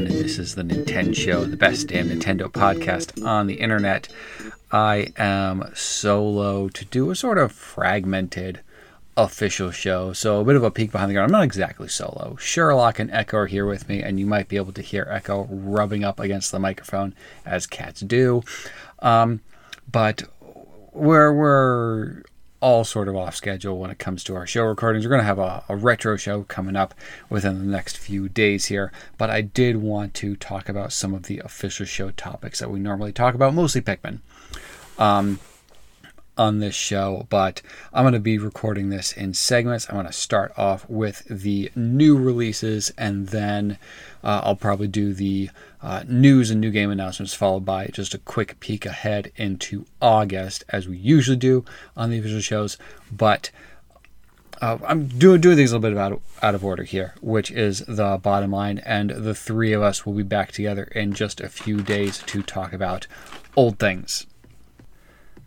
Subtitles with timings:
[0.00, 4.08] Everyone, and this is the Nintendo Show, the best damn Nintendo podcast on the internet.
[4.72, 8.60] I am solo to do a sort of fragmented
[9.14, 11.26] official show, so a bit of a peek behind the curtain.
[11.26, 12.36] I'm not exactly solo.
[12.40, 15.46] Sherlock and Echo are here with me, and you might be able to hear Echo
[15.50, 18.42] rubbing up against the microphone as cats do.
[19.00, 19.40] Um,
[19.90, 20.22] but
[20.92, 22.22] we're we're
[22.60, 25.04] all sort of off schedule when it comes to our show recordings.
[25.04, 26.94] We're going to have a, a, retro show coming up
[27.28, 31.24] within the next few days here, but I did want to talk about some of
[31.24, 34.18] the official show topics that we normally talk about, mostly Pikmin.
[34.98, 35.40] Um,
[36.36, 37.60] on this show, but
[37.92, 39.88] I'm going to be recording this in segments.
[39.88, 43.78] I'm going to start off with the new releases, and then
[44.24, 45.50] uh, I'll probably do the
[45.82, 50.64] uh, news and new game announcements, followed by just a quick peek ahead into August,
[50.70, 51.64] as we usually do
[51.96, 52.78] on the official shows.
[53.12, 53.50] But
[54.60, 57.50] uh, I'm doing doing things a little bit out of, out of order here, which
[57.50, 58.78] is the bottom line.
[58.78, 62.42] And the three of us will be back together in just a few days to
[62.42, 63.06] talk about
[63.56, 64.26] old things.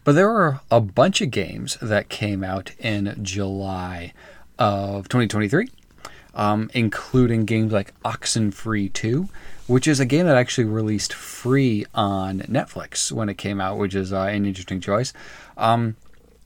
[0.03, 4.13] But there are a bunch of games that came out in July
[4.59, 5.69] of 2023,
[6.35, 9.29] um, including games like Oxenfree 2,
[9.67, 13.95] which is a game that actually released free on Netflix when it came out, which
[13.95, 15.13] is uh, an interesting choice.
[15.57, 15.95] Um,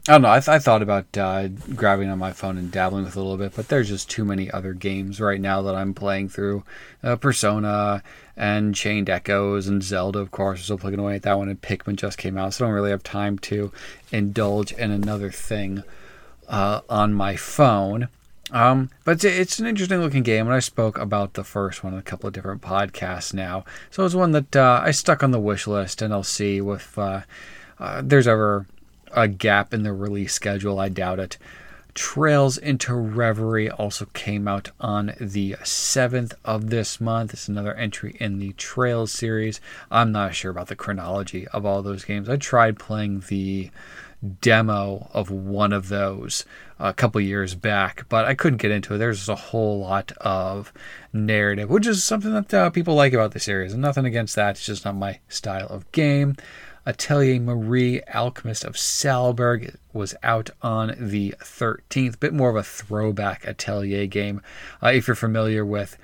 [0.08, 0.30] I don't know.
[0.30, 3.22] I, th- I thought about uh, grabbing on my phone and dabbling with it a
[3.22, 6.64] little bit, but there's just too many other games right now that I'm playing through.
[7.04, 8.04] Uh, Persona
[8.38, 11.62] and Chained Echoes and Zelda, of course, are still plugging away at that one, and
[11.62, 13.72] Pikmin just came out, so I don't really have time to
[14.12, 15.84] indulge in another thing
[16.48, 18.10] uh, on my phone.
[18.52, 22.00] Um, but it's an interesting looking game, and I spoke about the first one in
[22.00, 23.66] a couple of different podcasts now.
[23.90, 26.98] So it's one that uh, I stuck on the wish list, and I'll see if
[26.98, 27.22] uh,
[27.80, 28.68] uh, there's ever
[29.12, 30.80] a gap in the release schedule.
[30.80, 31.38] I doubt it.
[31.98, 37.34] Trails into Reverie also came out on the 7th of this month.
[37.34, 39.60] It's another entry in the Trails series.
[39.90, 42.30] I'm not sure about the chronology of all those games.
[42.30, 43.72] I tried playing the
[44.42, 46.46] demo of one of those
[46.78, 49.00] a couple years back, but I couldn't get into it.
[49.00, 50.72] There's a whole lot of
[51.12, 54.52] narrative, which is something that uh, people like about the series, and nothing against that.
[54.52, 56.36] It's just not my style of game.
[56.88, 62.18] Atelier Marie, Alchemist of Salburg, was out on the 13th.
[62.18, 64.42] Bit more of a throwback Atelier game.
[64.82, 65.98] Uh, if you're familiar with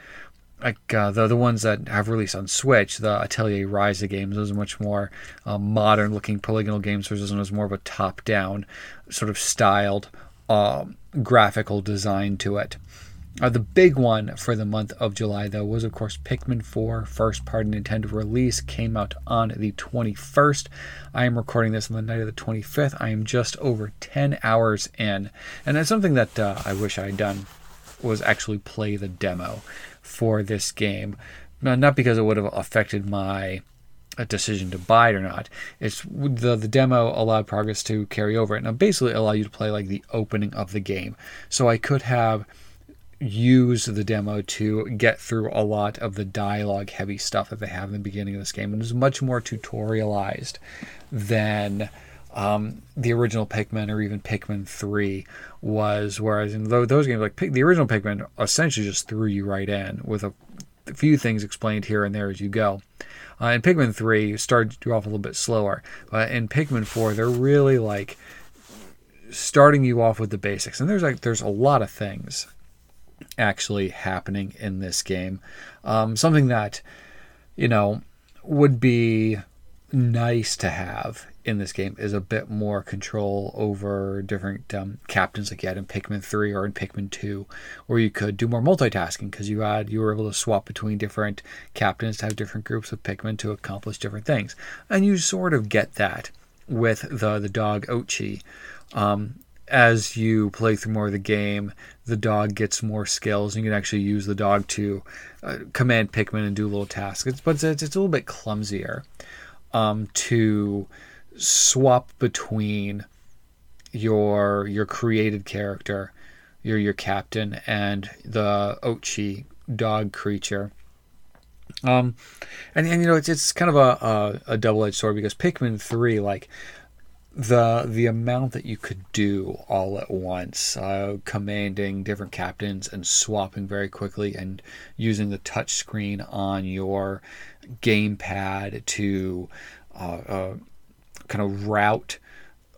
[0.62, 4.52] like uh, the the ones that have released on Switch, the Atelier Ryza games, those
[4.52, 5.10] are much more
[5.46, 7.10] uh, modern looking polygonal games.
[7.10, 8.66] Whereas this one was more of a top down,
[9.10, 10.10] sort of styled
[10.50, 12.76] um, graphical design to it.
[13.42, 17.06] Uh, the big one for the month of July, though, was of course Pikmin 4,
[17.06, 20.68] first party Nintendo release, came out on the 21st.
[21.16, 22.96] I am recording this on the night of the 25th.
[23.00, 25.32] I am just over 10 hours in,
[25.66, 27.48] and that's something that uh, I wish I had done
[28.04, 29.62] was actually play the demo
[30.02, 31.18] for this game.
[31.62, 33.62] Not because it would have affected my
[34.16, 35.50] a decision to buy it or not.
[35.80, 39.72] It's the the demo allowed progress to carry over and basically allow you to play
[39.72, 41.16] like the opening of the game.
[41.50, 42.46] So I could have
[43.24, 47.68] use the demo to get through a lot of the dialogue heavy stuff that they
[47.68, 48.74] have in the beginning of this game.
[48.74, 50.58] And it's much more tutorialized
[51.12, 51.90] than
[52.34, 55.26] um, the original Pikmin or even Pikmin 3
[55.62, 56.20] was.
[56.20, 60.24] Whereas in those games, like the original Pikmin, essentially just threw you right in with
[60.24, 60.34] a
[60.94, 62.82] few things explained here and there as you go.
[63.42, 65.82] Uh, in Pikmin 3, started you off a little bit slower.
[66.12, 68.18] But in Pikmin 4, they're really like
[69.32, 70.80] starting you off with the basics.
[70.80, 72.48] And there's like there's a lot of things
[73.38, 75.40] actually happening in this game.
[75.84, 76.82] Um, something that,
[77.56, 78.02] you know,
[78.44, 79.38] would be
[79.92, 85.52] nice to have in this game is a bit more control over different um, captains
[85.52, 87.46] like you had in Pikmin 3 or in Pikmin 2,
[87.86, 90.98] where you could do more multitasking because you had you were able to swap between
[90.98, 91.42] different
[91.74, 94.56] captains to have different groups of Pikmin to accomplish different things,
[94.90, 96.32] and you sort of get that
[96.68, 98.42] with the the dog Oatchi.
[98.94, 99.36] Um,
[99.68, 101.74] as you play through more of the game,
[102.06, 103.56] the dog gets more skills.
[103.56, 105.04] And you can actually use the dog to
[105.42, 107.28] uh, command Pikmin and do little tasks.
[107.28, 109.04] It's, but it's, it's a little bit clumsier
[109.74, 110.88] um, to
[111.36, 113.06] swap between
[113.92, 116.12] your your created character,
[116.64, 120.72] your your captain, and the Oatchi dog creature.
[121.84, 122.16] Um,
[122.76, 125.34] and, and you know it's it's kind of a, a, a double edged sword because
[125.34, 126.48] Pikmin three like
[127.36, 133.06] the the amount that you could do all at once, uh, commanding different captains and
[133.08, 134.62] swapping very quickly, and
[134.98, 137.22] using the touch screen on your
[137.82, 139.50] gamepad to
[139.96, 140.54] uh, uh,
[141.28, 142.20] kind of route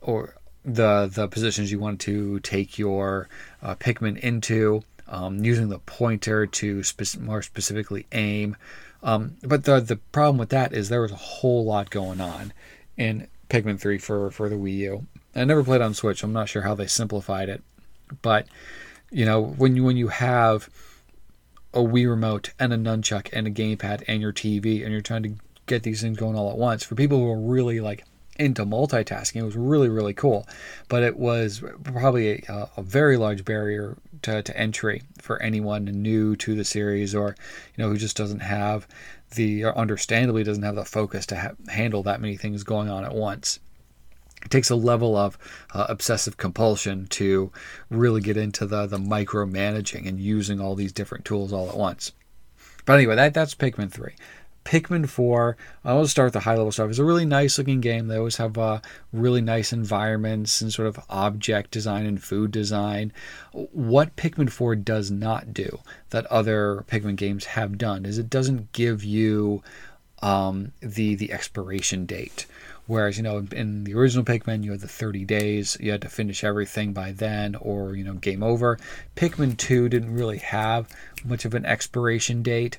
[0.02, 3.28] or the the positions you want to take your
[3.62, 4.84] uh, Pikmin into.
[5.08, 8.58] um, using the pointer to spe- more specifically aim.
[9.04, 12.54] Um, but the the problem with that is there was a whole lot going on
[12.98, 15.06] in Pikmin 3 for for the Wii U.
[15.36, 16.24] I never played on Switch.
[16.24, 17.64] I'm not sure how they simplified it,
[18.22, 18.48] but
[19.12, 20.70] you know when you when you have
[21.74, 25.24] a Wii remote and a nunchuck and a gamepad and your TV and you're trying
[25.24, 28.06] to get these things going all at once for people who are really like
[28.38, 29.38] into multitasking.
[29.38, 30.48] It was really, really cool.
[30.90, 36.36] But it was probably a, a, very large barrier to, to entry for anyone new
[36.38, 37.36] to the series or,
[37.76, 38.88] you know, who just doesn't have
[39.32, 43.14] the, understandably doesn't have the focus to ha- handle that many things going on at
[43.14, 43.60] once.
[44.44, 45.38] It takes a level of
[45.74, 47.52] uh, obsessive compulsion to
[47.90, 52.12] really get into the, the micromanaging and using all these different tools all at once.
[52.86, 54.14] But anyway, that, that's Pikmin 3.
[54.66, 56.90] Pikmin 4, I'll start with the high level stuff.
[56.90, 58.08] It's a really nice looking game.
[58.08, 58.82] They always have uh,
[59.14, 63.14] really nice environments and sort of object design and food design.
[63.52, 65.80] What Pikmin 4 does not do
[66.10, 69.62] that other Pikmin games have done is it doesn't give you
[70.22, 72.48] um, the the expiration date.
[72.88, 76.10] Whereas, you know, in the original Pikmin, you had the 30 days, you had to
[76.10, 78.78] finish everything by then, or, you know, game over.
[79.16, 80.88] Pikmin 2 didn't really have
[81.24, 82.78] much of an expiration date.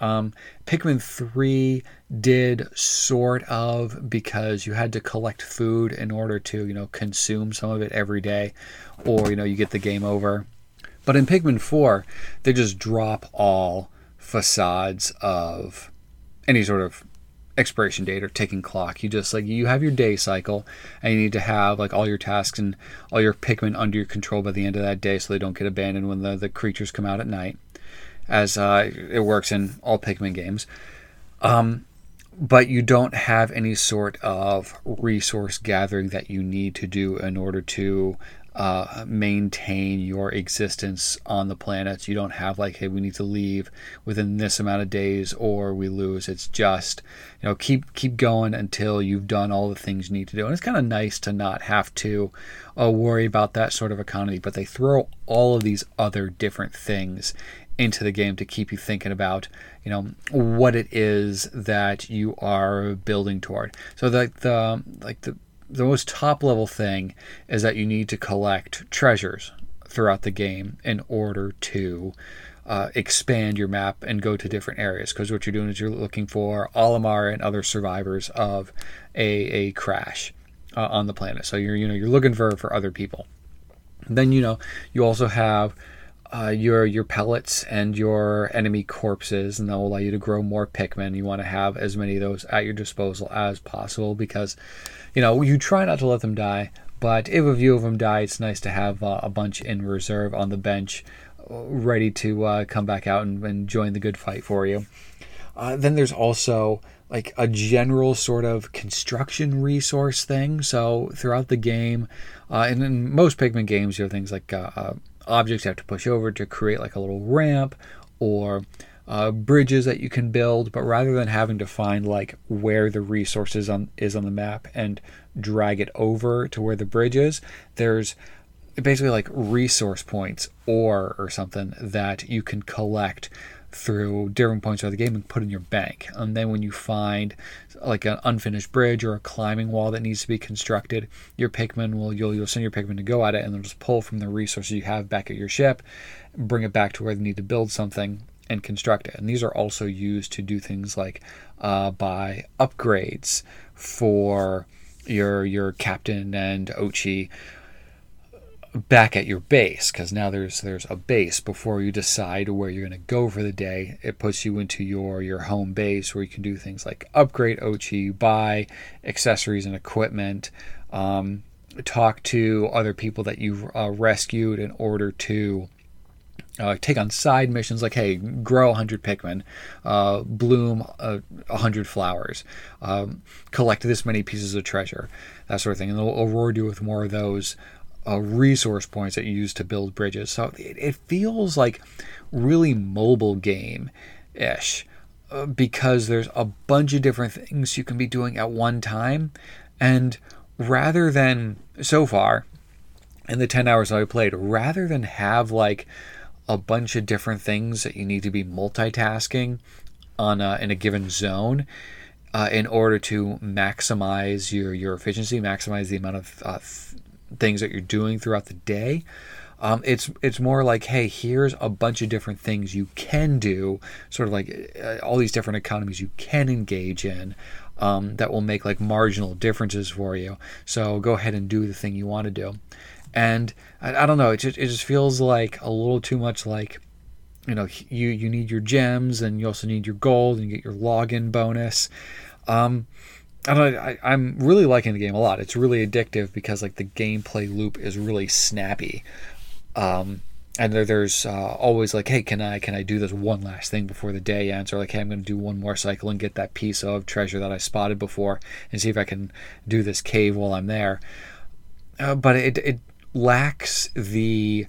[0.00, 0.32] Um,
[0.66, 1.82] Pikmin 3
[2.20, 7.52] did sort of because you had to collect food in order to, you know, consume
[7.52, 8.54] some of it every day,
[9.04, 10.46] or, you know, you get the game over.
[11.04, 12.04] But in Pikmin 4,
[12.42, 15.90] they just drop all facades of
[16.48, 17.04] any sort of
[17.58, 19.02] expiration date or ticking clock.
[19.02, 20.66] You just like you have your day cycle,
[21.02, 22.74] and you need to have like all your tasks and
[23.12, 25.58] all your Pikmin under your control by the end of that day, so they don't
[25.58, 27.58] get abandoned when the the creatures come out at night
[28.30, 30.66] as uh, it works in all Pikmin games.
[31.42, 31.84] Um,
[32.40, 37.36] but you don't have any sort of resource gathering that you need to do in
[37.36, 38.16] order to
[38.54, 42.08] uh, maintain your existence on the planet.
[42.08, 43.70] You don't have like, hey, we need to leave
[44.04, 46.28] within this amount of days or we lose.
[46.28, 47.02] It's just,
[47.40, 50.44] you know, keep keep going until you've done all the things you need to do.
[50.44, 52.32] And it's kind of nice to not have to
[52.78, 54.38] uh, worry about that sort of economy.
[54.38, 57.34] But they throw all of these other different things
[57.80, 59.48] into the game to keep you thinking about
[59.82, 63.74] you know what it is that you are building toward.
[63.96, 65.36] So the, the like the
[65.68, 67.14] the most top level thing
[67.48, 69.52] is that you need to collect treasures
[69.88, 72.12] throughout the game in order to
[72.66, 75.12] uh, expand your map and go to different areas.
[75.12, 78.72] Because what you're doing is you're looking for Olimar and other survivors of
[79.14, 80.34] a, a crash
[80.76, 81.46] uh, on the planet.
[81.46, 83.26] So you're you know you're looking for for other people.
[84.06, 84.58] Then you know
[84.92, 85.74] you also have
[86.32, 90.66] uh, your your pellets and your enemy corpses, and they'll allow you to grow more
[90.66, 91.16] Pikmin.
[91.16, 94.56] You want to have as many of those at your disposal as possible because,
[95.14, 96.70] you know, you try not to let them die.
[97.00, 99.86] But if a few of them die, it's nice to have uh, a bunch in
[99.86, 101.02] reserve on the bench,
[101.48, 104.86] ready to uh, come back out and, and, join the good fight for you.
[105.56, 110.62] Uh, then there's also like a general sort of construction resource thing.
[110.62, 112.06] So throughout the game,
[112.50, 114.92] uh, and in most Pikmin games, you have things like uh, uh,
[115.26, 117.74] objects you have to push over to create like a little ramp
[118.18, 118.62] or
[119.08, 120.72] uh, bridges that you can build.
[120.72, 124.68] But rather than having to find like where the resources on is on the map
[124.74, 125.00] and
[125.38, 127.40] drag it over to where the bridge is,
[127.76, 128.14] there's
[128.80, 133.28] basically like resource points or or something that you can collect
[133.72, 136.08] through different points of the game and put in your bank.
[136.14, 137.34] And then when you find
[137.84, 141.94] like an unfinished bridge or a climbing wall that needs to be constructed, your Pikmin
[141.94, 144.18] will you'll you'll send your Pikmin to go at it and they'll just pull from
[144.18, 145.82] the resources you have back at your ship,
[146.36, 149.14] bring it back to where they need to build something and construct it.
[149.14, 151.20] And these are also used to do things like
[151.60, 153.42] uh, buy upgrades
[153.74, 154.66] for
[155.06, 157.28] your your captain and Oatchi
[158.74, 162.88] back at your base because now there's there's a base before you decide where you're
[162.88, 163.98] going to go for the day.
[164.02, 167.58] It puts you into your your home base where you can do things like upgrade
[167.58, 168.66] Oatchi buy
[169.02, 170.50] accessories and equipment,
[170.92, 171.42] um,
[171.84, 175.68] talk to other people that you've uh, rescued in order to.
[176.58, 179.42] Uh, take on side missions like, hey, grow 100 Pikmin,
[179.84, 182.44] uh, bloom uh, 100 flowers,
[182.82, 185.08] um, collect this many pieces of treasure,
[185.48, 185.88] that sort of thing.
[185.88, 187.56] And they'll reward you with more of those
[188.06, 190.30] uh, resource points that you use to build bridges.
[190.30, 191.80] So it, it feels like
[192.32, 193.90] really mobile game
[194.34, 194.86] ish
[195.30, 199.32] uh, because there's a bunch of different things you can be doing at one time.
[199.78, 200.18] And
[200.58, 202.46] rather than so far
[203.28, 205.86] in the 10 hours I played, rather than have like
[206.48, 209.58] a bunch of different things that you need to be multitasking
[210.18, 211.66] on a, in a given zone,
[212.32, 216.58] uh, in order to maximize your, your efficiency, maximize the amount of uh,
[217.38, 219.04] things that you're doing throughout the day.
[219.60, 223.78] Um, it's it's more like, hey, here's a bunch of different things you can do,
[224.08, 227.34] sort of like uh, all these different economies you can engage in.
[227.78, 230.36] Um, that will make like marginal differences for you.
[230.66, 232.56] So go ahead and do the thing you want to do.
[233.14, 236.44] And I, I don't know, it just, it just feels like a little too much
[236.44, 236.78] like
[237.46, 240.56] you know you you need your gems and you also need your gold and you
[240.56, 241.88] get your login bonus
[242.46, 242.86] um
[243.48, 245.40] I don't know, I, I'm really liking the game a lot.
[245.40, 249.02] It's really addictive because like the gameplay loop is really snappy.
[249.74, 250.22] Um,
[250.58, 253.70] and there, there's uh, always like, hey, can I can I do this one last
[253.70, 254.72] thing before the day ends?
[254.72, 257.06] Or like, hey, I'm going to do one more cycle and get that piece of
[257.06, 259.32] treasure that I spotted before, and see if I can
[259.66, 261.00] do this cave while I'm there.
[261.98, 262.80] Uh, but it it
[263.14, 264.66] lacks the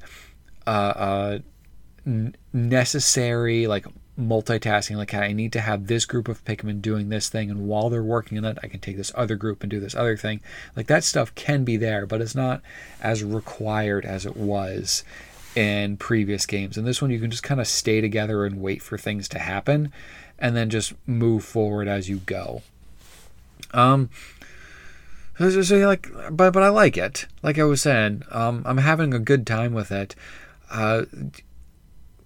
[0.66, 1.40] uh, uh
[2.54, 3.86] necessary like
[4.20, 7.90] multitasking like i need to have this group of pikmin doing this thing and while
[7.90, 10.42] they're working on it i can take this other group and do this other thing.
[10.76, 12.62] Like that stuff can be there but it's not
[13.02, 15.04] as required as it was
[15.54, 16.78] in previous games.
[16.78, 19.40] And this one you can just kind of stay together and wait for things to
[19.40, 19.92] happen
[20.40, 22.62] and then just move forward as you go.
[23.74, 24.10] Um
[25.38, 27.28] so you like but but i like it.
[27.42, 30.16] Like i was saying um i'm having a good time with it.
[30.70, 31.04] Uh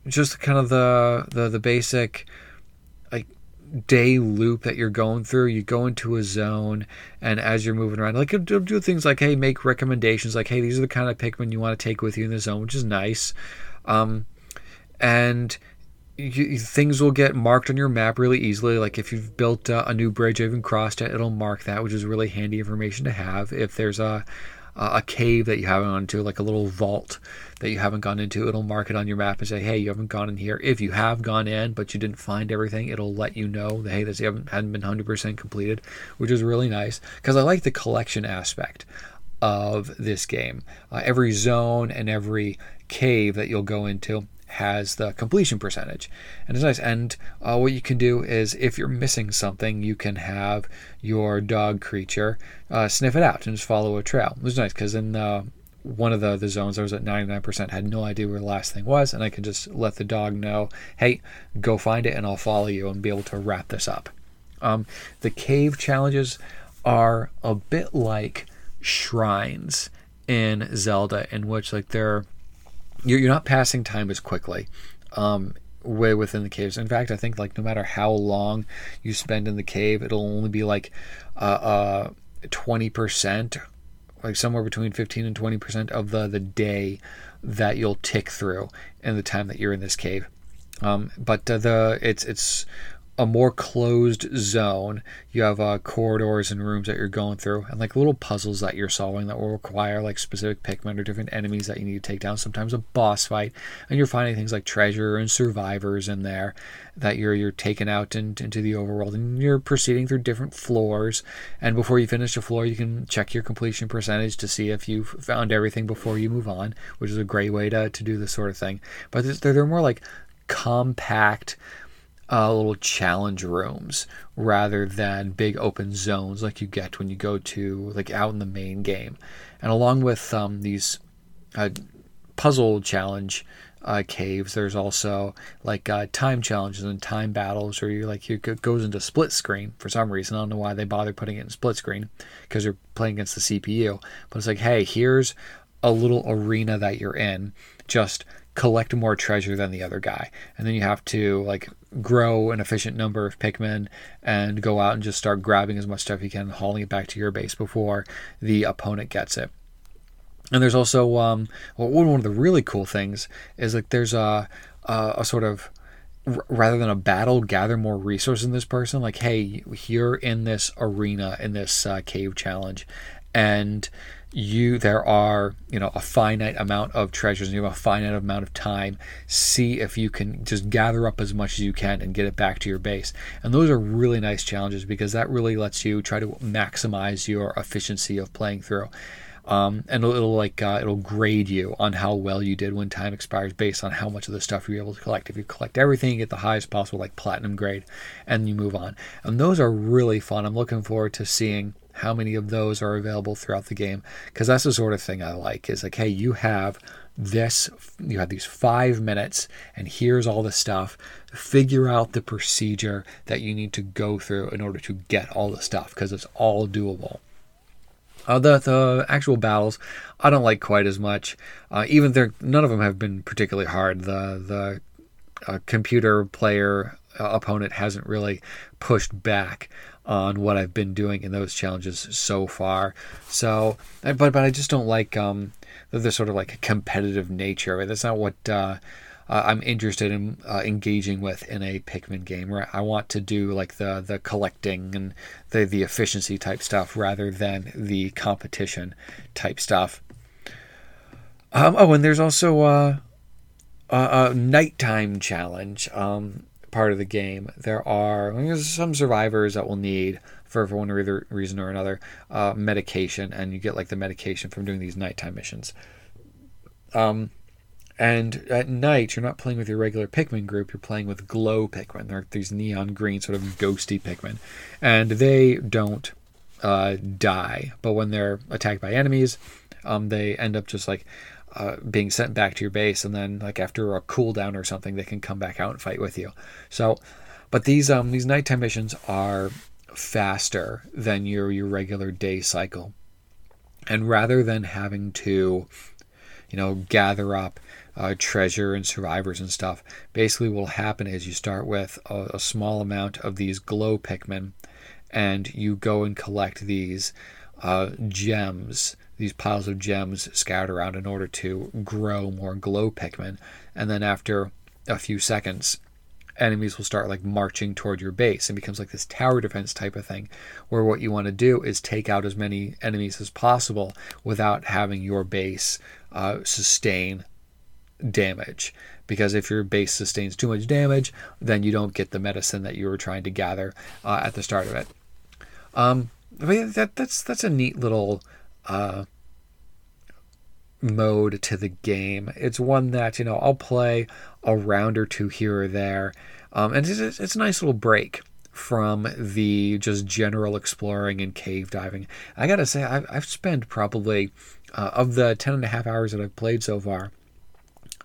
[0.08, 2.28] just kind of the the, the basic
[3.12, 3.28] like
[3.88, 5.48] day loop that you're going through.
[5.48, 6.86] You go into a zone,
[7.22, 10.62] and as you're moving around, like do, do things like hey, make recommendations like hey,
[10.62, 12.62] these are the kind of Pikmin you want to take with you in the zone,
[12.62, 13.34] which is nice.
[13.86, 14.26] Um,
[15.00, 15.58] and
[16.18, 18.78] you, things will get marked on your map really easily.
[18.78, 21.94] Like if you've built a new bridge, or even crossed it, it'll mark that, which
[21.94, 23.52] is really handy information to have.
[23.52, 24.24] If there's a
[24.76, 27.20] a cave that you haven't gone into, like a little vault
[27.60, 29.90] that you haven't gone into, it'll mark it on your map and say, "Hey, you
[29.90, 33.14] haven't gone in here." If you have gone in but you didn't find everything, it'll
[33.14, 35.82] let you know that hey, this haven't hadn't been 100% completed,
[36.18, 38.86] which is really nice because I like the collection aspect
[39.42, 40.64] of this game.
[40.92, 46.10] Uh, every zone and every cave that you'll go into has the completion percentage.
[46.48, 46.80] And it's nice.
[46.80, 50.68] And uh, what you can do is if you're missing something you can have
[51.02, 52.38] your dog creature
[52.70, 54.34] uh, sniff it out and just follow a trail.
[54.38, 55.44] It was nice because in uh,
[55.84, 58.72] one of the, the zones I was at 99% had no idea where the last
[58.72, 61.22] thing was and I can just let the dog know hey
[61.60, 64.10] go find it and I'll follow you and be able to wrap this up.
[64.62, 64.86] Um,
[65.22, 66.40] the cave challenges
[66.84, 68.46] are a bit like
[68.80, 69.90] shrines
[70.28, 72.26] in Zelda in which like they're
[73.06, 74.68] you're, you're not passing time as quickly
[75.14, 76.78] um, way within the caves.
[76.78, 78.66] In fact, I think like no matter how long
[79.04, 80.92] you spend in the cave, it'll only be like
[81.38, 82.10] uh, uh,
[82.44, 83.62] 20%,
[84.24, 87.00] like somewhere between 15 and 20% of the, the day
[87.44, 88.70] that you'll tick through
[89.04, 90.26] in the time that you're in this cave.
[90.82, 92.66] Um, but uh, the it's it's
[93.18, 95.02] a more closed zone.
[95.32, 98.76] You have uh, corridors and rooms that you're going through, and like little puzzles that
[98.76, 102.12] you're solving that will require like specific Pikmin or different enemies that you need to
[102.12, 102.38] take down.
[102.38, 103.54] Sometimes a boss fight,
[103.90, 106.54] and you're finding things like treasure and survivors in there
[106.98, 111.24] that you're you're taking out in, into the overworld, and you're proceeding through different floors.
[111.62, 114.90] And before you finish a floor, you can check your completion percentage to see if
[114.90, 118.18] you've found everything before you move on, which is a great way to to do
[118.18, 118.82] this sort of thing.
[119.10, 120.02] But they're, they're more like
[120.48, 121.56] compact
[122.32, 127.38] uh, little challenge rooms rather than big open zones like you get when you go
[127.38, 129.18] to like out in the main game.
[129.62, 131.00] And along with um, these
[131.56, 131.70] uh,
[132.36, 133.46] puzzle challenge
[133.84, 138.62] uh, caves, there's also like uh, time challenges and time battles where you like it
[138.62, 140.36] goes into split screen for some reason.
[140.36, 142.10] I don't know why they bother putting it in split screen
[142.42, 144.02] because you're playing against the CPU.
[144.30, 145.36] But it's like, hey, here's
[145.84, 147.54] a little arena that you're in.
[147.88, 150.32] Just collect more treasure than the other guy.
[150.58, 151.70] And then you have to like
[152.02, 153.88] grow an efficient number of Pikmin
[154.24, 156.90] and go out and just start grabbing as much stuff you can, and hauling it
[156.90, 158.06] back to your base before
[158.42, 159.50] the opponent gets it.
[160.52, 161.48] And there's also um,
[161.78, 164.50] well, one of the really cool things is like there's a
[164.84, 165.70] a, a sort of
[166.50, 169.02] rather than a battle, gather more resources in this person.
[169.02, 172.88] Like, hey, you're in this arena in this uh, cave challenge,
[173.34, 173.90] and
[174.36, 178.14] you there are you know a finite amount of treasures and you have a finite
[178.14, 182.02] amount of time see if you can just gather up as much as you can
[182.02, 183.14] and get it back to your base
[183.44, 187.54] and those are really nice challenges because that really lets you try to maximize your
[187.56, 188.90] efficiency of playing through
[189.46, 192.90] um, and it'll, it'll like uh, it'll grade you on how well you did when
[192.90, 195.30] time expires based on how much of the stuff you're able to collect.
[195.30, 197.86] If you collect everything, you get the highest possible like platinum grade,
[198.26, 198.96] and you move on.
[199.24, 200.48] And those are really fun.
[200.48, 204.48] I'm looking forward to seeing how many of those are available throughout the game because
[204.48, 206.78] that's the sort of thing I like is like hey you have
[207.18, 210.98] this you have these 5 minutes and here's all the stuff
[211.34, 215.50] figure out the procedure that you need to go through in order to get all
[215.52, 217.20] the stuff because it's all doable
[218.28, 219.78] Uh, the the actual battles,
[220.20, 221.38] I don't like quite as much.
[221.70, 224.02] Uh, even there, none of them have been particularly hard.
[224.02, 224.82] The the
[225.48, 228.42] uh, computer player uh, opponent hasn't really
[228.80, 229.70] pushed back
[230.06, 232.94] on what I've been doing in those challenges so far.
[233.28, 235.54] So, but but I just don't like um,
[235.92, 237.88] the, the sort of like competitive nature it.
[237.88, 238.78] That's not what uh,
[239.28, 242.50] I'm interested in uh, engaging with in a Pikmin game.
[242.50, 245.14] Where I want to do like the the collecting and
[245.50, 248.94] the the efficiency type stuff rather than the competition
[249.34, 250.02] type stuff.
[251.52, 252.98] Um, oh, and there's also uh,
[253.90, 255.90] a, a nighttime challenge.
[255.94, 256.44] Um,
[256.76, 257.50] part of the game.
[257.56, 262.54] There are there's some survivors that will need for, for one reason or another uh,
[262.54, 265.74] medication, and you get like the medication from doing these nighttime missions.
[266.94, 267.30] Um,
[267.98, 271.70] and at night, you're not playing with your regular Pikmin group, you're playing with glow
[271.70, 272.10] Pikmin.
[272.10, 274.36] They're these neon green, sort of ghosty Pikmin.
[274.82, 276.12] And they don't
[276.62, 279.38] uh, die, but when they're attacked by enemies,
[279.86, 281.06] um, they end up just like
[281.56, 284.96] uh, being sent back to your base, and then like after a cooldown or something,
[284.96, 286.32] they can come back out and fight with you.
[286.70, 286.98] So,
[287.52, 289.52] but these um these nighttime missions are
[289.94, 292.94] faster than your your regular day cycle,
[293.88, 295.68] and rather than having to,
[296.50, 297.60] you know, gather up
[297.98, 299.84] uh, treasure and survivors and stuff.
[300.14, 303.98] Basically, what will happen is you start with a, a, small amount of these glow
[303.98, 304.52] Pikmin,
[305.12, 307.14] and you go and collect these
[307.62, 313.38] uh, gems, these piles of gems scattered around in order to grow more glow Pikmin.
[313.74, 314.52] And then after
[314.88, 315.80] a few seconds,
[316.38, 319.96] enemies will start like marching toward your base and becomes like this tower defense type
[319.96, 320.28] of thing
[320.68, 324.66] where what you want to do is take out as many enemies as possible without
[324.66, 325.80] having your base
[326.12, 327.24] uh, sustain
[328.12, 328.74] damage
[329.08, 332.76] because if your base sustains too much damage, then you don't get the medicine that
[332.76, 334.88] you were trying to gather uh, at the start of it.
[335.74, 338.22] Um, that that's that's a neat little
[338.66, 339.06] uh,
[340.86, 342.32] mode to the game.
[342.36, 344.08] It's one that you know I'll play
[344.44, 346.14] a round or two here or there,
[346.54, 348.22] um, and it's, it's a nice little break
[348.52, 352.08] from the just general exploring and cave diving.
[352.38, 354.32] I gotta say, I've, I've spent probably
[354.74, 357.12] uh, of the 10 and a half hours that I've played so far,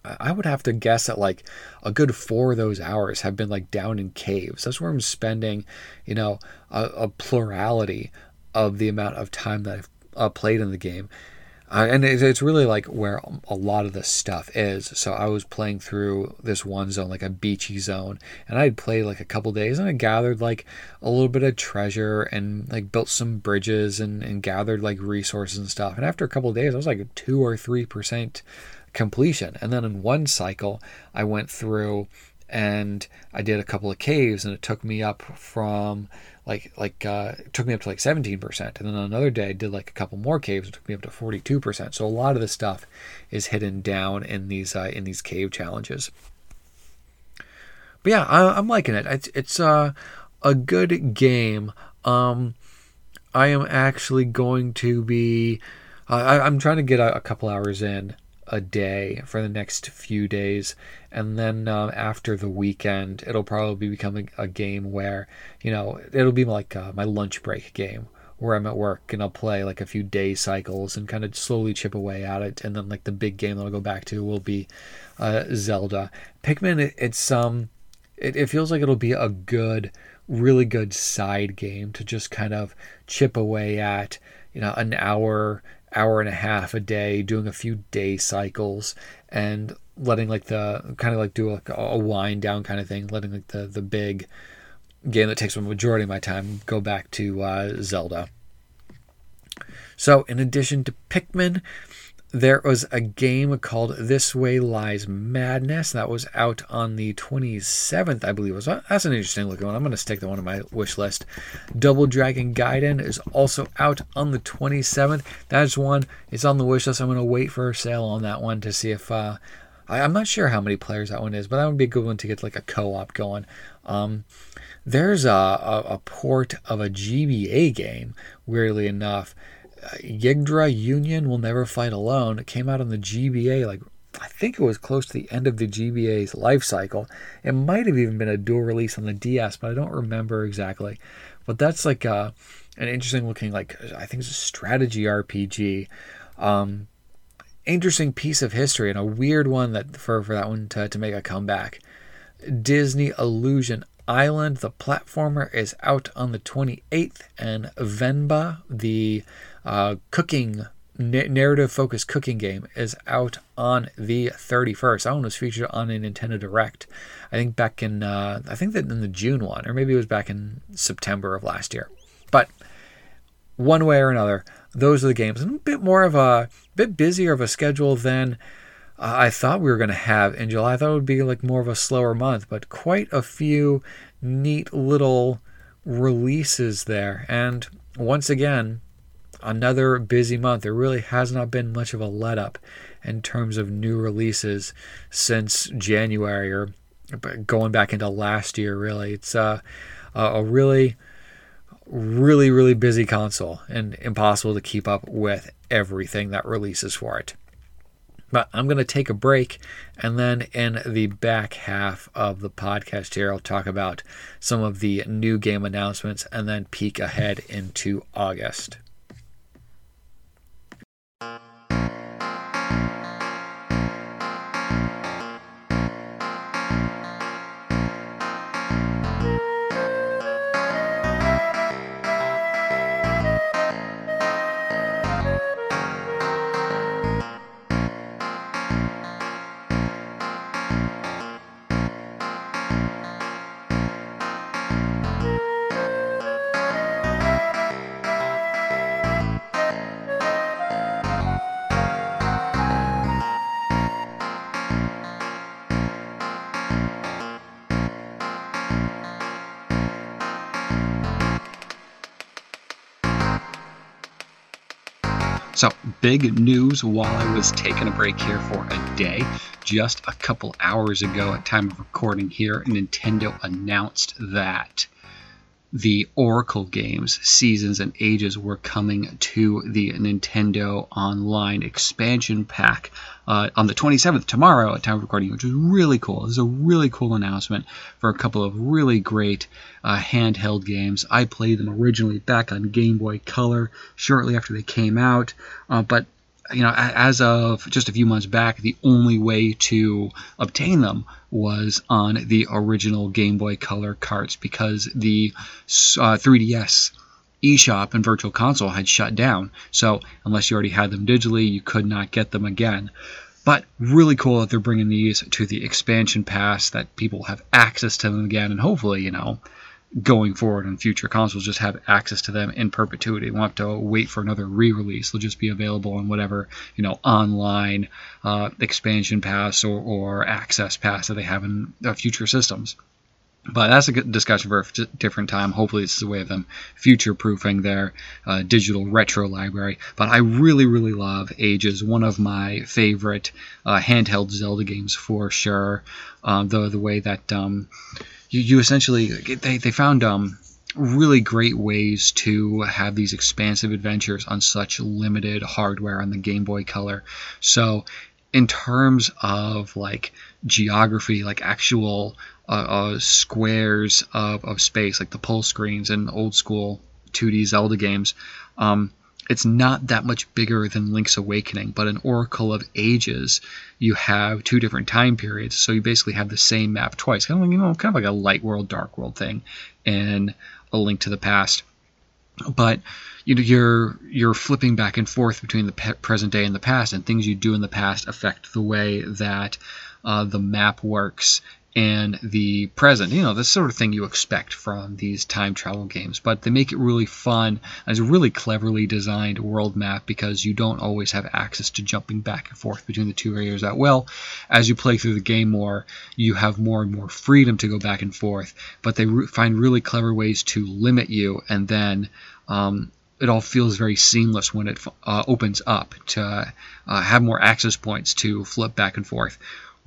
[0.05, 1.45] I would have to guess that like
[1.83, 4.65] a good four of those hours have been like down in caves.
[4.65, 5.67] That's where I'm spending,
[6.07, 6.39] you know,
[6.71, 8.11] a, a plurality
[8.55, 11.11] of the amount of time that I've uh, played in the game.
[11.71, 14.87] Uh, and it, it's really like where a lot of the stuff is.
[14.87, 19.05] So I was playing through this one zone, like a beachy zone, and I'd played
[19.05, 20.67] like a couple days and I gathered like
[21.01, 25.59] a little bit of treasure and like built some bridges and, and gathered like resources
[25.59, 25.97] and stuff.
[25.97, 28.43] And after a couple days, I was like two or three percent
[28.93, 29.57] completion.
[29.61, 30.83] And then in one cycle,
[31.15, 32.09] I went through
[32.49, 36.09] and I did a couple of caves, and it took me up from
[36.51, 38.61] like like uh, took me up to like 17%.
[38.61, 41.03] And then another day, I did like a couple more caves, it took me up
[41.03, 41.95] to 42%.
[41.95, 42.87] So a lot of the stuff
[43.31, 46.11] is hidden down in these uh, in these cave challenges.
[48.03, 49.07] But yeah, I, am liking it.
[49.07, 49.93] It's it's uh,
[50.43, 51.73] a good game.
[52.05, 52.55] Um,
[53.33, 55.61] I am actually going to be.
[56.09, 58.17] I, am trying to get a, a couple hours in
[58.51, 60.77] a day for the next few days.
[61.11, 65.29] And then um, after the weekend, it'll probably become a, a game where,
[65.63, 68.09] you know, it'll be like uh, my lunch break game
[68.39, 71.37] where I'm at work and I'll play like a few day cycles and kind of
[71.37, 72.65] slowly chip away at it.
[72.65, 74.67] And then like the big game that I'll go back to will be
[75.19, 76.11] uh, Zelda.
[76.43, 77.69] Pikmin, it, it's um,
[78.17, 79.93] it, it feels like it'll be a good,
[80.27, 82.75] really good side game to just kind of
[83.07, 84.19] chip away at.
[84.53, 85.63] You know, an hour
[85.95, 88.95] hour and a half a day, doing a few day cycles,
[89.29, 93.07] and letting like the kind of like do like a wind down kind of thing,
[93.09, 94.27] letting like the the big
[95.09, 98.29] game that takes a majority of my time go back to uh, Zelda.
[99.97, 101.61] So, in addition to Pikmin,
[102.33, 108.25] there was a game called This Way Lies Madness that was out on the 27th,
[108.25, 108.55] I believe.
[108.55, 109.75] Was that's an interesting looking one.
[109.75, 111.27] I'm going to stick that one on my wish list.
[111.77, 115.25] Double Dragon Gaiden is also out on the 27th.
[115.49, 116.05] That's one.
[116.31, 117.01] It's on the wish list.
[117.01, 119.11] I'm going to wait for a sale on that one to see if.
[119.11, 119.39] Uh,
[119.89, 121.89] I, am not sure how many players that one is, but that would be a
[121.89, 123.45] good one to get like a co-op going.
[123.85, 124.25] Um,
[124.87, 128.15] there's a, a, a port of a GBA game,
[128.47, 129.35] weirdly enough
[130.03, 132.39] Yggdra Union Will Never Fight Alone.
[132.39, 133.81] It came out on the GBA like
[134.21, 137.07] I think it was close to the end of the GBA's life cycle.
[137.45, 140.45] It might have even been a dual release on the DS, but I don't remember
[140.45, 140.99] exactly.
[141.47, 142.31] But that's like a, uh,
[142.77, 145.89] an interesting looking, like I think it's a strategy RPG.
[146.39, 146.89] Um,
[147.67, 150.99] interesting piece of history and a weird one that for, for that one to, to
[150.99, 151.81] make a comeback.
[152.63, 159.23] Disney Illusion Island, the platformer, is out on the 28th, and Venba, the
[159.65, 160.67] uh, cooking
[161.01, 165.05] narrative focused cooking game is out on the 31st.
[165.05, 166.87] That one was featured on a Nintendo Direct.
[167.33, 169.97] I think back in uh, I think that in the June one, or maybe it
[169.97, 171.91] was back in September of last year.
[172.31, 172.49] But
[173.57, 175.41] one way or another, those are the games.
[175.41, 178.39] And a bit more of a bit busier of a schedule than
[178.99, 180.75] uh, I thought we were going to have in July.
[180.75, 183.83] I thought it would be like more of a slower month, but quite a few
[184.21, 185.41] neat little
[185.85, 187.25] releases there.
[187.29, 188.81] And once again,
[189.43, 190.63] another busy month.
[190.63, 192.59] There really has not been much of a let up
[193.05, 194.73] in terms of new releases
[195.11, 196.75] since January or
[197.47, 199.15] going back into last year, really.
[199.15, 199.61] It's uh,
[200.15, 200.97] a really,
[201.87, 207.35] really, really busy console and impossible to keep up with everything that releases for it.
[208.33, 209.59] But I'm going to take a break,
[209.99, 214.05] and then in the back half of the podcast here, I'll talk about
[214.39, 218.79] some of the new game announcements and then peek ahead into August.
[265.61, 265.71] So,
[266.01, 269.23] big news while I was taking a break here for a day.
[269.63, 274.87] Just a couple hours ago, at time of recording here, Nintendo announced that
[275.73, 282.91] the Oracle games, Seasons and Ages, were coming to the Nintendo Online expansion pack
[283.29, 286.23] uh, on the 27th, tomorrow, at time of recording, which is really cool.
[286.23, 287.67] This is a really cool announcement
[287.99, 289.47] for a couple of really great
[289.85, 291.07] uh, handheld games.
[291.09, 295.35] I played them originally back on Game Boy Color shortly after they came out,
[295.69, 296.07] uh, but
[296.53, 301.05] you know, as of just a few months back, the only way to obtain them
[301.31, 306.93] was on the original Game Boy Color carts because the uh, 3DS
[307.43, 309.51] eShop and Virtual Console had shut down.
[309.71, 312.91] So unless you already had them digitally, you could not get them again.
[313.45, 317.97] But really cool that they're bringing these to the expansion pass, that people have access
[317.99, 319.39] to them again, and hopefully, you know,
[320.03, 323.27] going forward in future consoles just have access to them in perpetuity.
[323.27, 325.11] They won't have to wait for another re-release.
[325.11, 327.89] They'll just be available on whatever you know online
[328.23, 332.77] uh, expansion pass or, or access pass that they have in uh, future systems.
[333.53, 335.53] But that's a good discussion for a different time.
[335.53, 337.95] Hopefully, this is a way of them future proofing their
[338.27, 339.79] uh, digital retro library.
[339.97, 343.33] But I really, really love Ages, one of my favorite
[343.65, 345.83] uh, handheld Zelda games for sure.
[346.23, 347.69] Um, the, the way that um,
[348.31, 350.39] you, you essentially they, they found um,
[350.75, 356.45] really great ways to have these expansive adventures on such limited hardware on the Game
[356.45, 357.05] Boy Color.
[357.41, 357.85] So
[358.33, 360.13] in terms of like
[360.47, 362.17] geography, like actual
[362.49, 366.81] uh, uh, squares of, of space, like the pull screens in old school
[367.13, 368.15] 2D Zelda games,
[368.57, 368.93] um,
[369.31, 373.41] it's not that much bigger than Link's Awakening, but in Oracle of Ages,
[373.79, 377.39] you have two different time periods, so you basically have the same map twice, kind
[377.39, 379.43] of like, you know, kind of like a light world, dark world thing,
[379.85, 380.35] in
[380.73, 381.63] A Link to the Past.
[382.57, 382.81] But
[383.25, 386.59] you know, you're you're flipping back and forth between the pe- present day and the
[386.59, 389.59] past, and things you do in the past affect the way that
[390.05, 391.41] uh, the map works
[391.77, 393.13] and the present.
[393.13, 396.19] You know, the sort of thing you expect from these time travel games.
[396.19, 400.53] But they make it really fun as a really cleverly designed world map because you
[400.53, 404.09] don't always have access to jumping back and forth between the two areas that well.
[404.49, 407.79] As you play through the game more, you have more and more freedom to go
[407.79, 408.55] back and forth.
[408.83, 412.09] But they re- find really clever ways to limit you and then.
[412.49, 416.53] Um, it all feels very seamless when it uh, opens up to
[416.87, 419.37] uh, have more access points to flip back and forth.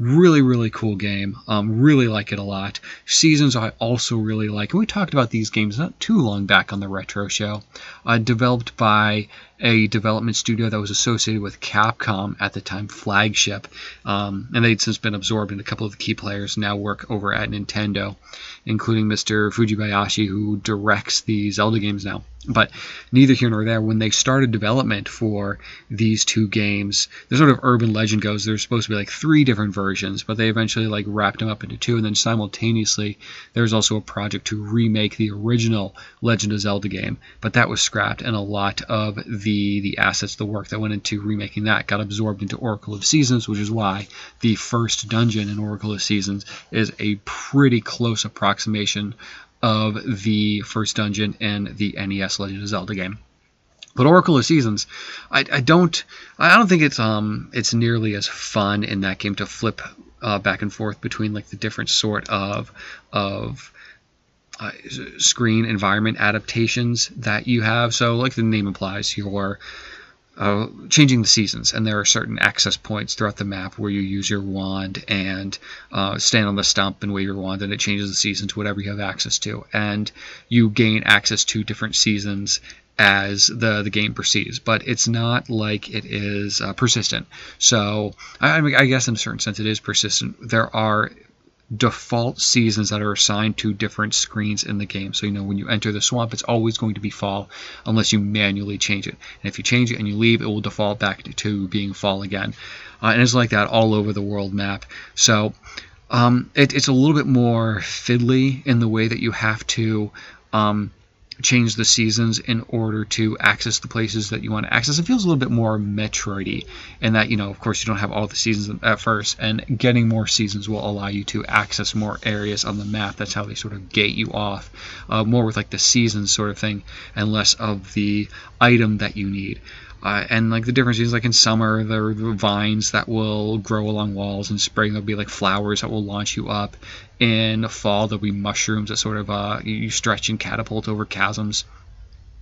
[0.03, 1.37] Really, really cool game.
[1.47, 2.81] Um, really like it a lot.
[3.05, 4.73] Seasons I also really like.
[4.73, 7.63] And we talked about these games not too long back on the Retro Show.
[8.05, 9.29] Uh, developed by
[9.63, 13.67] a development studio that was associated with Capcom at the time, Flagship.
[14.05, 17.09] Um, and they'd since been absorbed, and a couple of the key players now work
[17.09, 18.17] over at Nintendo,
[18.65, 19.51] including Mr.
[19.53, 22.23] Fujibayashi, who directs the Zelda games now.
[22.45, 22.71] But
[23.09, 27.61] neither here nor there, when they started development for these two games, the sort of
[27.63, 31.05] urban legend goes there's supposed to be like three different versions, but they eventually like
[31.07, 33.17] wrapped them up into two, and then simultaneously
[33.53, 37.81] there's also a project to remake the original Legend of Zelda game, but that was
[37.81, 41.65] scrapped, and a lot of the the the assets, the work that went into remaking
[41.65, 44.07] that got absorbed into Oracle of Seasons, which is why
[44.39, 49.13] the first dungeon in Oracle of Seasons is a pretty close approximation
[49.61, 53.19] of the first dungeon in the NES Legend of Zelda game.
[53.95, 54.87] But Oracle of Seasons,
[55.29, 56.03] I, I don't
[56.39, 59.81] I don't think it's um it's nearly as fun in that game to flip
[60.21, 62.71] uh, back and forth between like the different sort of
[63.11, 63.71] of
[64.63, 64.71] uh,
[65.17, 67.93] screen environment adaptations that you have.
[67.93, 69.59] So, like the name implies, you're
[70.37, 74.01] uh, changing the seasons, and there are certain access points throughout the map where you
[74.01, 75.57] use your wand and
[75.91, 78.57] uh, stand on the stump and wave your wand, and it changes the season to
[78.57, 79.65] whatever you have access to.
[79.73, 80.11] And
[80.49, 82.61] you gain access to different seasons
[82.97, 87.27] as the the game proceeds, but it's not like it is uh, persistent.
[87.57, 90.35] So I, I, guess in a certain sense it is persistent.
[90.47, 91.11] There are
[91.75, 95.13] default seasons that are assigned to different screens in the game.
[95.13, 97.49] So you know when you enter the swamp, it's always going to be fall
[97.85, 99.15] unless you manually change it.
[99.41, 102.21] And if you change it and you leave, it will default back to being fall
[102.21, 102.53] again.
[103.01, 104.85] Uh, and it's like that all over the world map.
[105.15, 105.53] So
[106.09, 110.11] um, it, it's a little bit more fiddly in the way that you have to.
[110.51, 110.91] Um,
[111.41, 114.99] change the seasons in order to access the places that you want to access.
[114.99, 116.65] It feels a little bit more Metroidy
[117.01, 119.65] in that, you know, of course, you don't have all the seasons at first, and
[119.77, 123.15] getting more seasons will allow you to access more areas on the map.
[123.15, 124.69] That's how they sort of gate you off,
[125.09, 126.83] uh, more with like the seasons sort of thing,
[127.15, 128.27] and less of the
[128.59, 129.59] item that you need.
[130.03, 133.89] Uh, and like the difference is like in summer there are vines that will grow
[133.89, 136.75] along walls in spring there'll be like flowers that will launch you up.
[137.19, 141.63] In fall there'll be mushrooms that sort of uh, you stretch and catapult over chasms.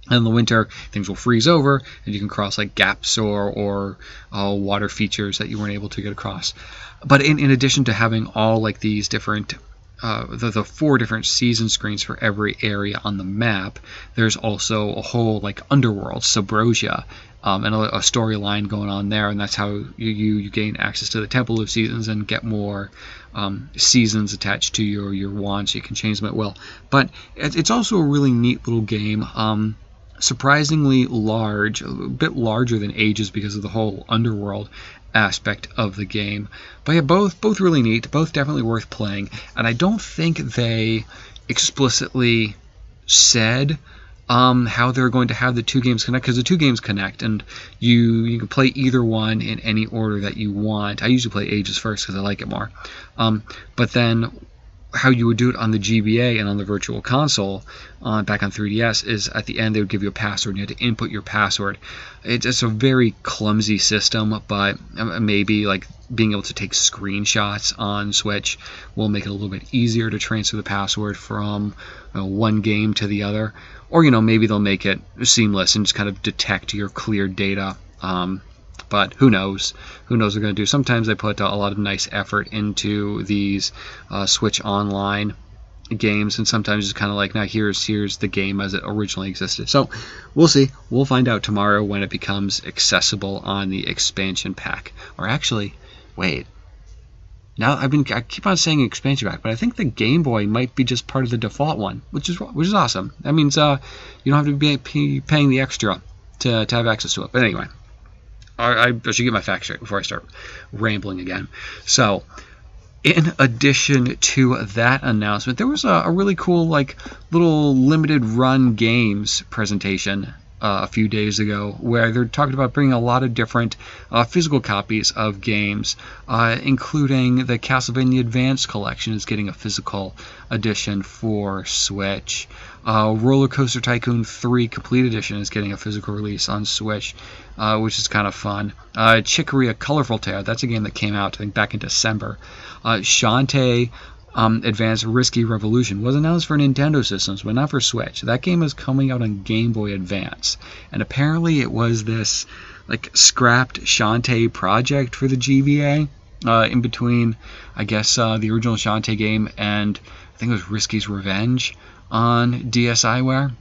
[0.08, 3.52] And in the winter things will freeze over and you can cross like gaps or
[3.52, 3.98] or
[4.32, 6.56] uh, water features that you weren't able to get across.
[7.06, 9.54] But in, in addition to having all like these different
[10.02, 13.78] uh, the, the four different season screens for every area on the map,
[14.16, 17.04] there's also a whole like underworld, Subrosia,
[17.44, 20.78] um, and a, a storyline going on there, and that's how you, you, you gain
[20.78, 22.92] access to the Temple of Seasons and get more
[23.34, 26.56] um, seasons attached to your your wand, so you can change them at will.
[26.90, 29.24] But it, it's also a really neat little game.
[29.36, 29.78] Um,
[30.20, 34.70] surprisingly large, a bit larger than Ages because of the whole underworld
[35.14, 36.48] aspect of the game.
[36.86, 41.06] But yeah, both both really neat, both definitely worth playing, and I don't think they
[41.50, 42.56] explicitly
[43.08, 43.78] said
[44.32, 47.22] um, how they're going to have the two games connect because the two games connect
[47.22, 47.44] and
[47.80, 51.04] you you can play either one in any order that you want.
[51.04, 52.72] I usually play Ages first because I like it more.
[53.18, 53.44] Um,
[53.76, 54.32] but then
[54.94, 57.64] how you would do it on the GBA and on the Virtual Console
[58.02, 60.60] uh, back on 3DS is at the end they would give you a password and
[60.60, 61.78] you had to input your password.
[62.24, 68.14] It's, a very clumsy system, but uh, maybe like being able to take screenshots on
[68.14, 68.58] Switch
[68.96, 71.76] will make it a little bit easier to transfer the password from
[72.16, 73.54] uh, one game to the other.
[73.92, 77.28] Or, you know, maybe they'll make it seamless and just kind of detect your clear
[77.28, 77.78] data.
[78.02, 78.42] Um,
[78.90, 79.74] but who knows?
[80.06, 80.66] Who knows what they're going to do?
[80.66, 83.72] Sometimes they put a lot of nice effort into these
[84.10, 85.34] uh, Switch Online
[85.96, 89.30] games, and sometimes it's kind of like, now here's here's the game as it originally
[89.30, 89.68] existed.
[89.68, 89.90] So
[90.36, 90.72] we'll see.
[90.90, 94.94] We'll find out tomorrow when it becomes accessible on the expansion pack.
[95.18, 95.74] Or actually,
[96.16, 96.48] wait,
[97.62, 100.48] now I've been I keep on saying expansion pack, but I think the Game Boy
[100.48, 103.14] might be just part of the default one, which is which is awesome.
[103.22, 103.78] That means uh,
[104.24, 106.02] you don't have to be paying the extra
[106.40, 107.32] to, to have access to it.
[107.32, 107.66] But anyway,
[108.58, 110.26] I, I should get my facts straight before I start
[110.74, 111.48] rambling again.
[111.86, 112.24] So,
[113.04, 116.98] in addition to that announcement, there was a, a really cool like
[117.30, 122.94] little limited run games presentation uh, a few days ago, where they're talking about bringing
[122.94, 123.76] a lot of different
[124.12, 125.96] uh, physical copies of games,
[126.28, 130.16] uh, including the Castlevania Advance collection is getting a physical
[130.50, 132.48] edition for Switch.
[132.86, 137.16] Uh, Roller Coaster Tycoon 3 Complete Edition is getting a physical release on Switch,
[137.58, 138.74] uh, which is kind of fun.
[138.96, 141.80] Uh, Chicory A Colorful Tale, that's a game that came out, I think, back in
[141.80, 142.38] December.
[142.84, 143.92] Shantae
[144.34, 148.22] um, Advanced Risky Revolution was announced for Nintendo systems, but not for Switch.
[148.22, 150.58] That game is coming out on Game Boy Advance,
[150.92, 152.46] and apparently it was this
[152.88, 156.08] like scrapped Shantae project for the GBA.
[156.44, 157.36] Uh, in between,
[157.76, 160.00] I guess uh, the original Shantae game and
[160.34, 161.78] I think it was Risky's Revenge
[162.10, 163.52] on DSiWare.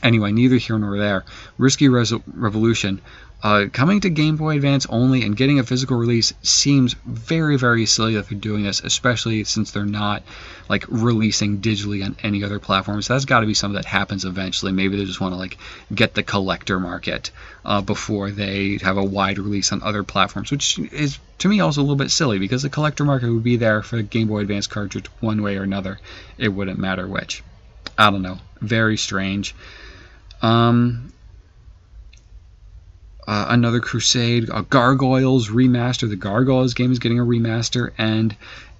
[0.00, 1.24] Anyway, neither here nor there.
[1.58, 3.00] Risky Revolution
[3.42, 7.86] uh, coming to Game Boy Advance only and getting a physical release seems very, very
[7.86, 10.22] silly that they're doing this, especially since they're not
[10.68, 13.08] like releasing digitally on any other platforms.
[13.08, 14.72] That's got to be something that happens eventually.
[14.72, 15.56] Maybe they just want to like
[15.94, 17.30] get the collector market
[17.64, 21.80] uh, before they have a wide release on other platforms, which is to me also
[21.80, 24.40] a little bit silly because the collector market would be there for the Game Boy
[24.40, 25.98] Advance cartridge one way or another.
[26.36, 27.42] It wouldn't matter which.
[27.96, 28.38] I don't know.
[28.60, 29.54] Very strange.
[30.42, 31.12] Um,
[33.26, 36.08] uh, another Crusade, a Gargoyles remaster.
[36.08, 38.34] The Gargoyles game is getting a remaster and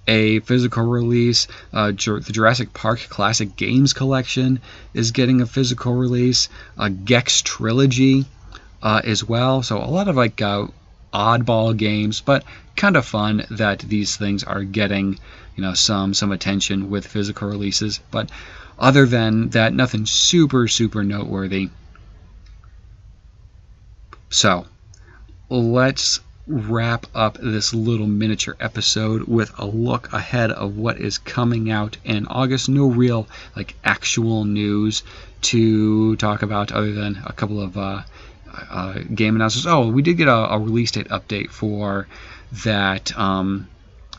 [0.07, 1.47] a physical release.
[1.71, 4.59] Uh, the Jurassic Park Classic Games Collection
[4.93, 6.49] is getting a physical release.
[6.77, 8.25] A Gex Trilogy
[8.81, 9.63] uh, as well.
[9.63, 10.67] So a lot of like uh,
[11.13, 12.43] oddball games, but
[12.75, 15.19] kind of fun that these things are getting
[15.55, 17.99] you know some some attention with physical releases.
[18.11, 18.29] But
[18.79, 21.69] other than that, nothing super super noteworthy.
[24.31, 24.65] So
[25.49, 31.69] let's wrap up this little miniature episode with a look ahead of what is coming
[31.69, 32.69] out in August.
[32.69, 35.03] No real like actual news
[35.41, 38.03] to talk about other than a couple of uh,
[38.69, 39.67] uh, game announcements.
[39.67, 42.07] Oh, we did get a, a, release date update for
[42.63, 43.67] that um,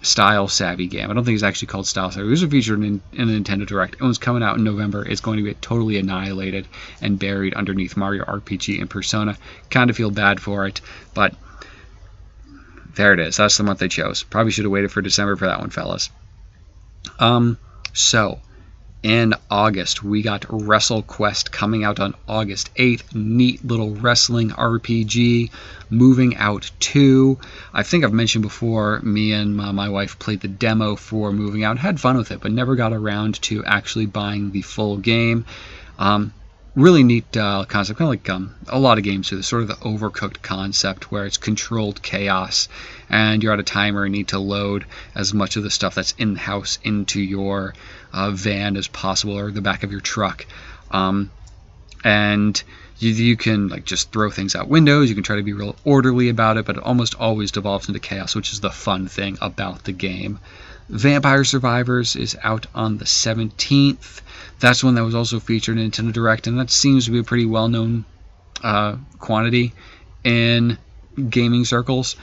[0.03, 1.11] Style Savvy game.
[1.11, 2.27] I don't think it's actually called Style Savvy.
[2.27, 3.95] It was featured in, in the Nintendo Direct.
[3.95, 5.07] It was coming out in November.
[5.07, 6.67] It's going to get totally annihilated
[7.01, 9.39] and buried underneath Mario RPG and Persona.
[9.71, 10.81] Kind of feel bad for it,
[11.15, 11.35] but
[12.97, 13.37] there it is.
[13.37, 14.25] That's the month they chose.
[14.25, 16.11] Probably should have waited for December for that one, fellas.
[17.19, 17.57] Um,
[17.93, 18.41] so
[19.03, 23.15] in August, we got WrestleQuest coming out on August 8th.
[23.15, 25.51] Neat little wrestling RPG.
[25.91, 27.37] Moving Out 2.
[27.75, 31.79] I think I've mentioned before, me and my, wife played the demo for Moving Out,
[31.79, 35.47] had fun with it, but never got around to actually buying the full game.
[35.99, 36.33] Um,
[36.75, 39.37] really neat uh, concept, kind of like um, a lot of games do.
[39.37, 42.69] This sort of the overcooked concept where it's controlled chaos,
[43.11, 46.15] and you're at a timer and need to load as much of the stuff that's
[46.19, 47.75] in the house into your
[48.13, 50.47] uh, van as possible or the back of your truck.
[50.91, 51.31] Um,
[52.05, 52.63] and
[52.99, 55.09] you, you can like just throw things out windows.
[55.09, 58.01] You can try to be real orderly about it, but it almost always devolves into
[58.01, 60.39] chaos, which is the fun thing about the game.
[60.89, 64.21] Vampire Survivors is out on the 17th.
[64.61, 67.25] That's one that was also featured in Nintendo Direct, and that seems to be a
[67.25, 68.05] pretty well known
[68.63, 69.73] uh, quantity
[70.23, 70.79] in
[71.29, 72.17] gaming circles.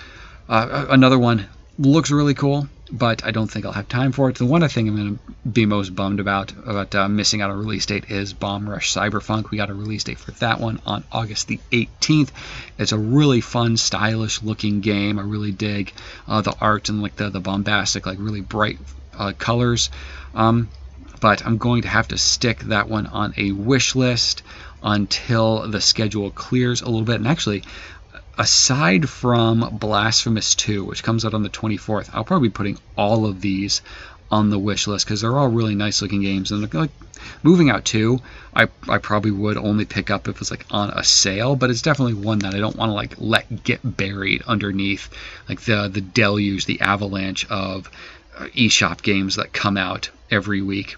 [0.48, 1.48] Uh, another one
[1.78, 4.38] looks really cool, but I don't think I'll have time for it.
[4.38, 7.56] The one thing I'm going to be most bummed about about uh, missing out a
[7.56, 9.50] release date is Bomb Rush Cyberfunk.
[9.50, 12.30] We got a release date for that one on August the 18th.
[12.78, 15.20] It's a really fun, stylish looking game.
[15.20, 15.94] I really dig
[16.28, 18.80] uh, the art and like the the bombastic, like really bright
[19.18, 19.90] uh, colors.
[20.34, 20.70] Um,
[21.20, 24.42] but I'm going to have to stick that one on a wish list
[24.82, 27.16] until the schedule clears a little bit.
[27.16, 27.64] And actually,
[28.40, 33.26] aside from Blasphemous 2, which comes out on the 24th, I'll probably be putting all
[33.26, 33.82] of these
[34.32, 36.52] on the wish list because they're all really nice looking games.
[36.52, 36.92] And like
[37.44, 38.20] moving out 2,
[38.56, 41.82] I, I probably would only pick up if it's like on a sale, but it's
[41.82, 45.10] definitely one that I don't want to like let get buried underneath
[45.50, 47.90] like the the deluge, the avalanche of
[48.38, 50.96] uh, eShop games that come out every week.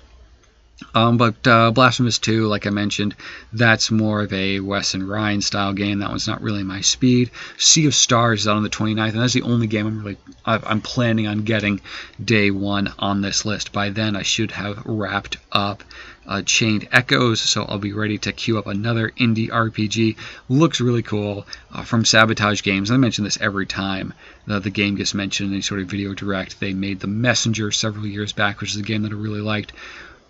[0.94, 3.15] Um, but uh, Blasphemous 2, like I mentioned,
[3.54, 6.00] that's more of a Wes and Ryan style game.
[6.00, 7.32] That one's not really my speed.
[7.58, 10.17] Sea of Stars is out on the 29th, and that's the only game I'm really
[10.44, 11.82] I'm planning on getting
[12.24, 13.72] day one on this list.
[13.72, 15.84] By then, I should have wrapped up
[16.28, 20.15] uh, Chained Echoes, so I'll be ready to queue up another indie RPG.
[20.50, 22.89] Looks really cool uh, from Sabotage Games.
[22.89, 24.13] I mention this every time
[24.48, 26.60] that the game gets mentioned in any sort of video direct.
[26.60, 29.74] They made The Messenger several years back, which is a game that I really liked.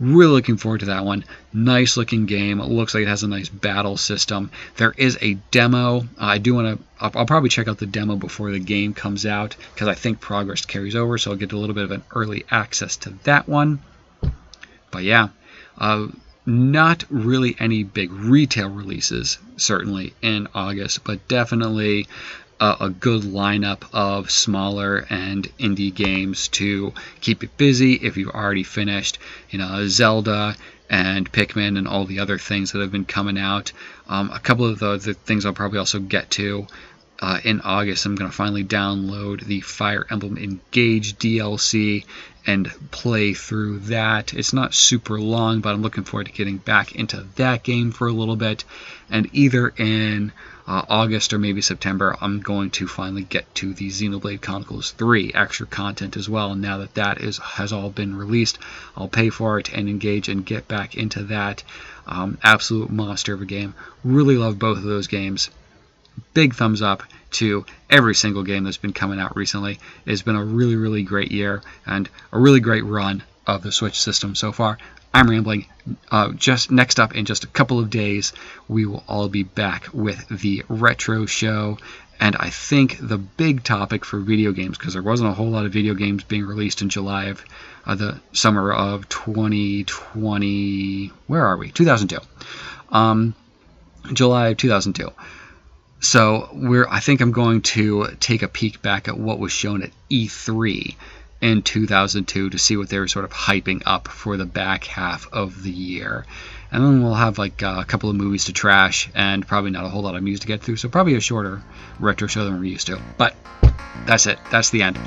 [0.02, 1.24] Really looking forward to that one.
[1.54, 2.60] Nice looking game.
[2.60, 4.50] It looks like it has a nice battle system.
[4.78, 6.08] There is a demo.
[6.18, 6.84] I do want to.
[7.00, 10.20] I'll, I'll, probably check out the demo before the game comes out because I think
[10.20, 11.20] progress carries over.
[11.20, 13.80] So I'll get a little bit of an early access to that one.
[14.90, 15.30] But yeah,
[15.78, 16.08] uh,
[16.48, 22.08] not really any big retail releases certainly in August, but definitely
[22.62, 28.30] a, a good lineup of smaller and indie games to keep it busy if you've
[28.30, 29.18] already finished,
[29.50, 30.56] you know, Zelda
[30.90, 33.72] and Pikmin and all the other things that have been coming out.
[34.08, 36.68] Um, a couple of the, the, things I'll probably also get to
[37.22, 38.06] uh, in August.
[38.06, 42.04] I'm going to finally download the Fire Emblem Engage DLC
[42.48, 44.34] and play through that.
[44.34, 48.08] It's not super long, but I'm looking forward to getting back into that game for
[48.08, 48.64] a little bit.
[49.12, 50.32] And either in
[50.66, 55.34] uh, August or maybe September, I'm going to finally get to the Xenoblade Chronicles 3
[55.36, 56.54] extra content as well.
[56.54, 58.58] And now that that is has all been released,
[58.98, 61.64] I'll pay for it and engage and get back into that.
[62.08, 63.76] Um, absolute monster of a game.
[64.04, 65.52] Really love both of those games.
[66.34, 69.80] Big thumbs up to every single game that's been coming out recently.
[70.06, 74.00] It's been a really, really great year and a really great run of the Switch
[74.00, 74.78] system so far.
[75.14, 75.66] I'm rambling.
[76.10, 78.34] Uh, just next up, in just a couple of days,
[78.68, 81.78] we will all be back with the retro show.
[82.20, 85.66] And I think the big topic for video games, because there wasn't a whole lot
[85.66, 87.44] of video games being released in July of
[87.86, 91.12] uh, the summer of 2020.
[91.28, 91.72] Where are we?
[91.72, 92.20] 2002.
[92.96, 93.36] Um,
[94.14, 95.12] July of 2002.
[96.02, 99.84] So we're I think I'm going to take a peek back at what was shown
[99.84, 100.96] at E3
[101.42, 105.32] in 2002 to see what they were sort of hyping up for the back half
[105.32, 106.26] of the year.
[106.72, 109.90] And then we'll have like a couple of movies to trash and probably not a
[109.90, 110.78] whole lot of movies to get through.
[110.78, 111.62] So probably a shorter
[112.00, 113.00] retro show than we're used to.
[113.18, 113.36] But
[114.06, 114.40] that's it.
[114.50, 114.98] That's the end.